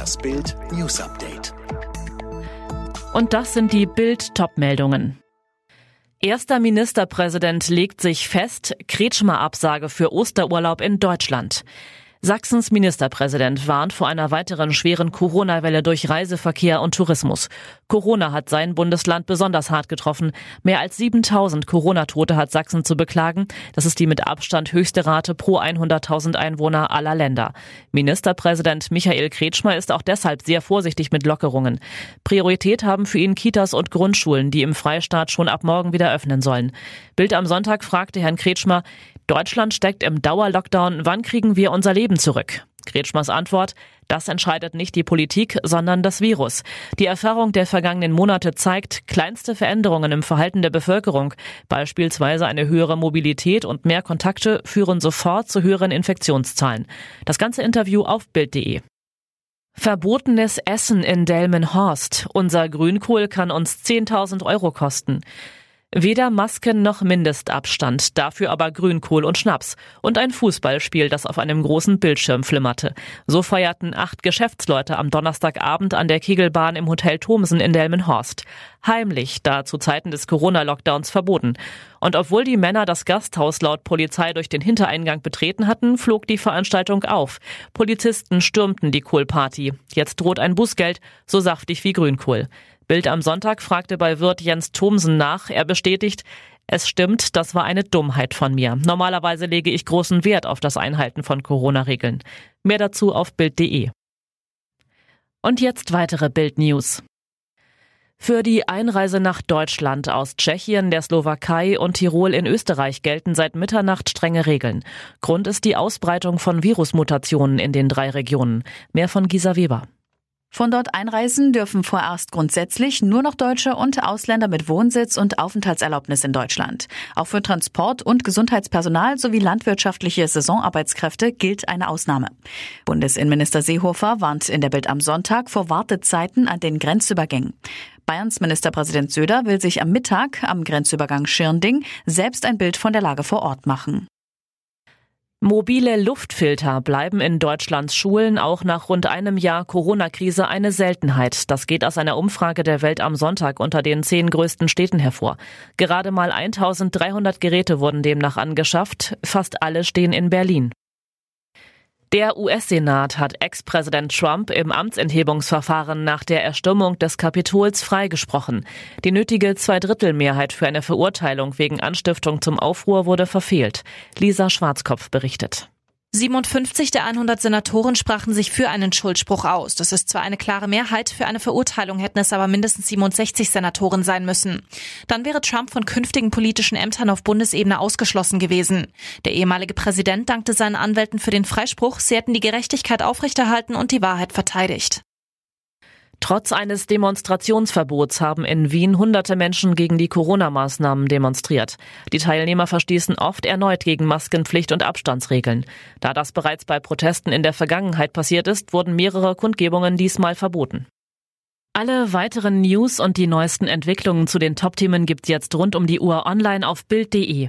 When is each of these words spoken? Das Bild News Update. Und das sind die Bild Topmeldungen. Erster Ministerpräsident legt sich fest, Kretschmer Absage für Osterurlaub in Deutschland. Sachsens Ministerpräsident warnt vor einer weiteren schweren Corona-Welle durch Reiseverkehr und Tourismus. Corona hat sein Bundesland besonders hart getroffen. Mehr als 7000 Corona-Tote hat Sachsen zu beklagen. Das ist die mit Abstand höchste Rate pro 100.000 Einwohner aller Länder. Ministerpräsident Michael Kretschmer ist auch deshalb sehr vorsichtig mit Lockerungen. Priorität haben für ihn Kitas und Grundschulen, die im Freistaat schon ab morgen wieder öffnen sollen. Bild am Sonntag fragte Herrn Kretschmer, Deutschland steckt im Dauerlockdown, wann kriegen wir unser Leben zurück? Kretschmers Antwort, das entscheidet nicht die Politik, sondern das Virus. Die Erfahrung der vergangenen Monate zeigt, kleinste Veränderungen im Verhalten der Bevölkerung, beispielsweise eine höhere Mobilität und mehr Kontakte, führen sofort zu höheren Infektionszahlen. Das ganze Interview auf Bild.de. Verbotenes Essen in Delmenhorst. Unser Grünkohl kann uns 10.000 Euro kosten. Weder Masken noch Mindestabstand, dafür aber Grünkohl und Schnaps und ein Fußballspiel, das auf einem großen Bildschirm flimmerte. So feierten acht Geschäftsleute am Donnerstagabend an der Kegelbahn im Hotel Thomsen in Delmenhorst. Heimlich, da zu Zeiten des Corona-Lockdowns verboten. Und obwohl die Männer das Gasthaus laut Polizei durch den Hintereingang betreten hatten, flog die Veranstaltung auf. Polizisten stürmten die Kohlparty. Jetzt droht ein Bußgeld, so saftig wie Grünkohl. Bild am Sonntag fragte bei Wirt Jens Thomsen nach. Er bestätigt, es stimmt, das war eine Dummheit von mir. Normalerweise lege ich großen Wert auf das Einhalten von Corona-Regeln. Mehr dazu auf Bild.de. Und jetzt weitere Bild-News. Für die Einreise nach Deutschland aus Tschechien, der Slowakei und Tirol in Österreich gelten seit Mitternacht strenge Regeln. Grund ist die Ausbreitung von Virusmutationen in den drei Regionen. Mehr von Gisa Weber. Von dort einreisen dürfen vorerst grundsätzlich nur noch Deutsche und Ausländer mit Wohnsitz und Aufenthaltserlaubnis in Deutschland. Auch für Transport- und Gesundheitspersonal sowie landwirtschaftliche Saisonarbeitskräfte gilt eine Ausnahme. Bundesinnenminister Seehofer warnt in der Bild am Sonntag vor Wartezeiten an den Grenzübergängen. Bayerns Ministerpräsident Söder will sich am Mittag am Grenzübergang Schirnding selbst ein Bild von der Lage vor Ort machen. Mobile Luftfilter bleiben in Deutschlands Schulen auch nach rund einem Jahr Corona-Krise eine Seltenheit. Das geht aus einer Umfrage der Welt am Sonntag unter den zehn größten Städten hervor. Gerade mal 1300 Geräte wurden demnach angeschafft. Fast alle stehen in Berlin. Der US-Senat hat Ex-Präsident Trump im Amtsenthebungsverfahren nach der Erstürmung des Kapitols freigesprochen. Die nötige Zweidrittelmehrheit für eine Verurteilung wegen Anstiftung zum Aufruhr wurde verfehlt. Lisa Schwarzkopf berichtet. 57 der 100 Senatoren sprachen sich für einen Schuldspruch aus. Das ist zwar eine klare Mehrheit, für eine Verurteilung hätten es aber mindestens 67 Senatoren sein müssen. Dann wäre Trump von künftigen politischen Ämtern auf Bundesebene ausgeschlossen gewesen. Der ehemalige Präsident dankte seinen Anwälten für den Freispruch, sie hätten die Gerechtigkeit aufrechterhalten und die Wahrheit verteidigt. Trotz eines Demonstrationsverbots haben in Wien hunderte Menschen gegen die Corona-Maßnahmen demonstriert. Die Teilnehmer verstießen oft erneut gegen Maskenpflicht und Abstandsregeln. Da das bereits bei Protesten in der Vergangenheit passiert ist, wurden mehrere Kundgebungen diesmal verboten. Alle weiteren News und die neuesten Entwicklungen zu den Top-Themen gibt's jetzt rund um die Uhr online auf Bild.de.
Das 0.00 0.16
Bild 0.16 0.56
News 0.72 0.98
Update. 0.98 1.52
Und 3.12 3.34
das 3.34 3.52
sind 3.52 3.70
die 3.74 3.84
Bild 3.84 4.34
Topmeldungen. 4.34 5.22
Erster 6.22 6.58
Ministerpräsident 6.58 7.68
legt 7.68 8.00
sich 8.00 8.26
fest, 8.26 8.74
Kretschmer 8.88 9.40
Absage 9.40 9.90
für 9.90 10.10
Osterurlaub 10.10 10.80
in 10.80 11.00
Deutschland. 11.00 11.66
Sachsens 12.22 12.70
Ministerpräsident 12.70 13.66
warnt 13.66 13.94
vor 13.94 14.06
einer 14.06 14.30
weiteren 14.30 14.74
schweren 14.74 15.10
Corona-Welle 15.10 15.82
durch 15.82 16.10
Reiseverkehr 16.10 16.82
und 16.82 16.94
Tourismus. 16.94 17.48
Corona 17.88 18.30
hat 18.30 18.50
sein 18.50 18.74
Bundesland 18.74 19.24
besonders 19.24 19.70
hart 19.70 19.88
getroffen. 19.88 20.32
Mehr 20.62 20.80
als 20.80 20.98
7000 20.98 21.66
Corona-Tote 21.66 22.36
hat 22.36 22.50
Sachsen 22.50 22.84
zu 22.84 22.94
beklagen. 22.94 23.48
Das 23.72 23.86
ist 23.86 23.98
die 24.00 24.06
mit 24.06 24.26
Abstand 24.26 24.74
höchste 24.74 25.06
Rate 25.06 25.34
pro 25.34 25.60
100.000 25.60 26.36
Einwohner 26.36 26.90
aller 26.90 27.14
Länder. 27.14 27.54
Ministerpräsident 27.92 28.90
Michael 28.90 29.30
Kretschmer 29.30 29.74
ist 29.74 29.90
auch 29.90 30.02
deshalb 30.02 30.42
sehr 30.42 30.60
vorsichtig 30.60 31.12
mit 31.12 31.24
Lockerungen. 31.24 31.80
Priorität 32.22 32.84
haben 32.84 33.06
für 33.06 33.18
ihn 33.18 33.34
Kitas 33.34 33.72
und 33.72 33.90
Grundschulen, 33.90 34.50
die 34.50 34.60
im 34.60 34.74
Freistaat 34.74 35.30
schon 35.30 35.48
ab 35.48 35.64
morgen 35.64 35.94
wieder 35.94 36.12
öffnen 36.12 36.42
sollen. 36.42 36.72
Bild 37.16 37.32
am 37.32 37.46
Sonntag 37.46 37.82
fragte 37.82 38.20
Herrn 38.20 38.36
Kretschmer, 38.36 38.82
Deutschland 39.30 39.72
steckt 39.72 40.02
im 40.02 40.20
Dauerlockdown, 40.20 41.06
wann 41.06 41.22
kriegen 41.22 41.54
wir 41.54 41.70
unser 41.70 41.94
Leben 41.94 42.18
zurück? 42.18 42.66
Kretschmers 42.84 43.28
Antwort, 43.28 43.76
das 44.08 44.26
entscheidet 44.26 44.74
nicht 44.74 44.96
die 44.96 45.04
Politik, 45.04 45.56
sondern 45.62 46.02
das 46.02 46.20
Virus. 46.20 46.64
Die 46.98 47.06
Erfahrung 47.06 47.52
der 47.52 47.64
vergangenen 47.64 48.10
Monate 48.10 48.56
zeigt, 48.56 49.06
kleinste 49.06 49.54
Veränderungen 49.54 50.10
im 50.10 50.24
Verhalten 50.24 50.62
der 50.62 50.70
Bevölkerung, 50.70 51.32
beispielsweise 51.68 52.44
eine 52.48 52.66
höhere 52.66 52.98
Mobilität 52.98 53.64
und 53.64 53.84
mehr 53.84 54.02
Kontakte, 54.02 54.62
führen 54.64 54.98
sofort 54.98 55.48
zu 55.48 55.62
höheren 55.62 55.92
Infektionszahlen. 55.92 56.88
Das 57.24 57.38
ganze 57.38 57.62
Interview 57.62 58.02
auf 58.02 58.28
Bild.de. 58.30 58.80
Verbotenes 59.74 60.58
Essen 60.64 61.04
in 61.04 61.24
Delmenhorst. 61.24 62.26
Unser 62.34 62.68
Grünkohl 62.68 63.28
kann 63.28 63.52
uns 63.52 63.76
10.000 63.84 64.44
Euro 64.44 64.72
kosten. 64.72 65.20
Weder 65.92 66.30
Masken 66.30 66.82
noch 66.82 67.02
Mindestabstand, 67.02 68.16
dafür 68.16 68.50
aber 68.50 68.70
Grünkohl 68.70 69.24
und 69.24 69.36
Schnaps 69.36 69.74
und 70.02 70.18
ein 70.18 70.30
Fußballspiel, 70.30 71.08
das 71.08 71.26
auf 71.26 71.36
einem 71.36 71.64
großen 71.64 71.98
Bildschirm 71.98 72.44
flimmerte. 72.44 72.94
So 73.26 73.42
feierten 73.42 73.92
acht 73.92 74.22
Geschäftsleute 74.22 74.96
am 74.96 75.10
Donnerstagabend 75.10 75.94
an 75.94 76.06
der 76.06 76.20
Kegelbahn 76.20 76.76
im 76.76 76.86
Hotel 76.86 77.18
Thomsen 77.18 77.58
in 77.58 77.72
Delmenhorst. 77.72 78.44
Heimlich, 78.86 79.42
da 79.42 79.64
zu 79.64 79.78
Zeiten 79.78 80.12
des 80.12 80.28
Corona-Lockdowns 80.28 81.10
verboten. 81.10 81.54
Und 81.98 82.14
obwohl 82.14 82.44
die 82.44 82.56
Männer 82.56 82.86
das 82.86 83.04
Gasthaus 83.04 83.60
laut 83.60 83.82
Polizei 83.82 84.32
durch 84.32 84.48
den 84.48 84.60
Hintereingang 84.60 85.22
betreten 85.22 85.66
hatten, 85.66 85.98
flog 85.98 86.24
die 86.28 86.38
Veranstaltung 86.38 87.02
auf. 87.02 87.40
Polizisten 87.74 88.40
stürmten 88.40 88.92
die 88.92 89.00
Kohlparty. 89.00 89.72
Jetzt 89.92 90.20
droht 90.20 90.38
ein 90.38 90.54
Bußgeld, 90.54 91.00
so 91.26 91.40
saftig 91.40 91.82
wie 91.82 91.92
Grünkohl. 91.92 92.48
Bild 92.90 93.06
am 93.06 93.22
Sonntag 93.22 93.62
fragte 93.62 93.96
bei 93.96 94.18
Wirt 94.18 94.40
Jens 94.40 94.72
Thomsen 94.72 95.16
nach. 95.16 95.48
Er 95.48 95.64
bestätigt, 95.64 96.24
es 96.66 96.88
stimmt, 96.88 97.36
das 97.36 97.54
war 97.54 97.62
eine 97.62 97.84
Dummheit 97.84 98.34
von 98.34 98.52
mir. 98.52 98.74
Normalerweise 98.74 99.46
lege 99.46 99.70
ich 99.70 99.84
großen 99.84 100.24
Wert 100.24 100.44
auf 100.44 100.58
das 100.58 100.76
Einhalten 100.76 101.22
von 101.22 101.44
Corona-Regeln. 101.44 102.20
Mehr 102.64 102.78
dazu 102.78 103.14
auf 103.14 103.32
Bild.de. 103.32 103.90
Und 105.40 105.60
jetzt 105.60 105.92
weitere 105.92 106.30
Bild-News. 106.30 107.04
Für 108.18 108.42
die 108.42 108.66
Einreise 108.66 109.20
nach 109.20 109.40
Deutschland 109.40 110.08
aus 110.08 110.34
Tschechien, 110.34 110.90
der 110.90 111.02
Slowakei 111.02 111.78
und 111.78 111.92
Tirol 111.94 112.34
in 112.34 112.44
Österreich 112.44 113.02
gelten 113.02 113.36
seit 113.36 113.54
Mitternacht 113.54 114.10
strenge 114.10 114.46
Regeln. 114.46 114.82
Grund 115.20 115.46
ist 115.46 115.64
die 115.64 115.76
Ausbreitung 115.76 116.40
von 116.40 116.64
Virusmutationen 116.64 117.60
in 117.60 117.70
den 117.70 117.88
drei 117.88 118.10
Regionen. 118.10 118.64
Mehr 118.92 119.08
von 119.08 119.28
Gisa 119.28 119.54
Weber. 119.54 119.86
Von 120.52 120.72
dort 120.72 120.94
einreisen 120.94 121.52
dürfen 121.52 121.84
vorerst 121.84 122.32
grundsätzlich 122.32 123.02
nur 123.02 123.22
noch 123.22 123.36
Deutsche 123.36 123.76
und 123.76 124.02
Ausländer 124.02 124.48
mit 124.48 124.68
Wohnsitz 124.68 125.16
und 125.16 125.38
Aufenthaltserlaubnis 125.38 126.24
in 126.24 126.32
Deutschland. 126.32 126.88
Auch 127.14 127.28
für 127.28 127.40
Transport- 127.40 128.02
und 128.02 128.24
Gesundheitspersonal 128.24 129.16
sowie 129.16 129.38
landwirtschaftliche 129.38 130.26
Saisonarbeitskräfte 130.26 131.32
gilt 131.32 131.68
eine 131.68 131.88
Ausnahme. 131.88 132.26
Bundesinnenminister 132.84 133.62
Seehofer 133.62 134.20
warnt 134.20 134.48
in 134.48 134.60
der 134.60 134.70
Bild 134.70 134.88
am 134.88 135.00
Sonntag 135.00 135.50
vor 135.50 135.70
Wartezeiten 135.70 136.48
an 136.48 136.58
den 136.58 136.80
Grenzübergängen. 136.80 137.54
Bayerns 138.04 138.40
Ministerpräsident 138.40 139.12
Söder 139.12 139.44
will 139.44 139.60
sich 139.60 139.80
am 139.80 139.92
Mittag 139.92 140.42
am 140.42 140.64
Grenzübergang 140.64 141.26
Schirnding 141.26 141.84
selbst 142.06 142.44
ein 142.44 142.58
Bild 142.58 142.76
von 142.76 142.92
der 142.92 143.02
Lage 143.02 143.22
vor 143.22 143.42
Ort 143.42 143.66
machen. 143.66 144.08
Mobile 145.42 145.96
Luftfilter 145.96 146.82
bleiben 146.82 147.22
in 147.22 147.38
Deutschlands 147.38 147.96
Schulen 147.96 148.36
auch 148.36 148.62
nach 148.62 148.90
rund 148.90 149.06
einem 149.06 149.38
Jahr 149.38 149.64
Corona-Krise 149.64 150.48
eine 150.48 150.70
Seltenheit. 150.70 151.50
Das 151.50 151.66
geht 151.66 151.82
aus 151.82 151.96
einer 151.96 152.18
Umfrage 152.18 152.62
der 152.62 152.82
Welt 152.82 153.00
am 153.00 153.16
Sonntag 153.16 153.58
unter 153.58 153.80
den 153.80 154.02
zehn 154.02 154.28
größten 154.28 154.68
Städten 154.68 154.98
hervor. 154.98 155.38
Gerade 155.78 156.10
mal 156.10 156.30
1300 156.30 157.40
Geräte 157.40 157.80
wurden 157.80 158.02
demnach 158.02 158.36
angeschafft. 158.36 159.16
Fast 159.24 159.62
alle 159.62 159.82
stehen 159.82 160.12
in 160.12 160.28
Berlin. 160.28 160.72
Der 162.12 162.36
US-Senat 162.36 163.18
hat 163.18 163.34
Ex-Präsident 163.40 164.10
Trump 164.18 164.50
im 164.50 164.72
Amtsenthebungsverfahren 164.72 166.02
nach 166.02 166.24
der 166.24 166.42
Erstürmung 166.42 166.98
des 166.98 167.18
Kapitols 167.18 167.84
freigesprochen. 167.84 168.66
Die 169.04 169.12
nötige 169.12 169.54
Zweidrittelmehrheit 169.54 170.52
für 170.52 170.66
eine 170.66 170.82
Verurteilung 170.82 171.56
wegen 171.56 171.80
Anstiftung 171.80 172.42
zum 172.42 172.58
Aufruhr 172.58 173.06
wurde 173.06 173.26
verfehlt. 173.26 173.84
Lisa 174.18 174.50
Schwarzkopf 174.50 175.08
berichtet. 175.12 175.70
57 176.20 176.90
der 176.90 177.06
100 177.06 177.40
Senatoren 177.40 177.96
sprachen 177.96 178.34
sich 178.34 178.52
für 178.52 178.68
einen 178.68 178.92
Schuldspruch 178.92 179.46
aus. 179.46 179.74
Das 179.74 179.90
ist 179.90 180.08
zwar 180.08 180.20
eine 180.20 180.36
klare 180.36 180.68
Mehrheit, 180.68 181.08
für 181.08 181.26
eine 181.26 181.40
Verurteilung 181.40 181.98
hätten 181.98 182.18
es 182.18 182.32
aber 182.32 182.46
mindestens 182.46 182.88
67 182.88 183.48
Senatoren 183.48 184.04
sein 184.04 184.26
müssen. 184.26 184.62
Dann 185.08 185.24
wäre 185.24 185.40
Trump 185.40 185.70
von 185.70 185.86
künftigen 185.86 186.30
politischen 186.30 186.76
Ämtern 186.76 187.10
auf 187.10 187.24
Bundesebene 187.24 187.80
ausgeschlossen 187.80 188.38
gewesen. 188.38 188.86
Der 189.24 189.32
ehemalige 189.32 189.74
Präsident 189.74 190.28
dankte 190.28 190.52
seinen 190.52 190.76
Anwälten 190.76 191.18
für 191.18 191.30
den 191.30 191.46
Freispruch, 191.46 192.00
sie 192.00 192.16
hätten 192.16 192.34
die 192.34 192.40
Gerechtigkeit 192.40 193.02
aufrechterhalten 193.02 193.74
und 193.74 193.90
die 193.90 194.02
Wahrheit 194.02 194.32
verteidigt. 194.34 195.02
Trotz 196.20 196.52
eines 196.52 196.86
Demonstrationsverbots 196.86 198.20
haben 198.20 198.44
in 198.44 198.70
Wien 198.70 198.98
hunderte 198.98 199.36
Menschen 199.36 199.74
gegen 199.74 199.96
die 199.96 200.08
Corona-Maßnahmen 200.08 201.08
demonstriert. 201.08 201.76
Die 202.12 202.18
Teilnehmer 202.18 202.66
verstießen 202.66 203.18
oft 203.18 203.46
erneut 203.46 203.84
gegen 203.84 204.04
Maskenpflicht 204.04 204.70
und 204.70 204.82
Abstandsregeln. 204.82 205.64
Da 206.00 206.12
das 206.12 206.32
bereits 206.32 206.66
bei 206.66 206.78
Protesten 206.78 207.32
in 207.32 207.42
der 207.42 207.54
Vergangenheit 207.54 208.12
passiert 208.12 208.48
ist, 208.48 208.72
wurden 208.74 208.94
mehrere 208.94 209.34
Kundgebungen 209.34 209.96
diesmal 209.96 210.34
verboten. 210.34 210.86
Alle 211.72 212.12
weiteren 212.12 212.60
News 212.60 213.00
und 213.00 213.16
die 213.16 213.26
neuesten 213.26 213.66
Entwicklungen 213.66 214.26
zu 214.26 214.38
den 214.38 214.56
Top-Themen 214.56 215.06
gibt's 215.06 215.28
jetzt 215.28 215.54
rund 215.54 215.74
um 215.74 215.86
die 215.86 216.00
Uhr 216.00 216.26
online 216.26 216.66
auf 216.66 216.84
Bild.de. 216.84 217.48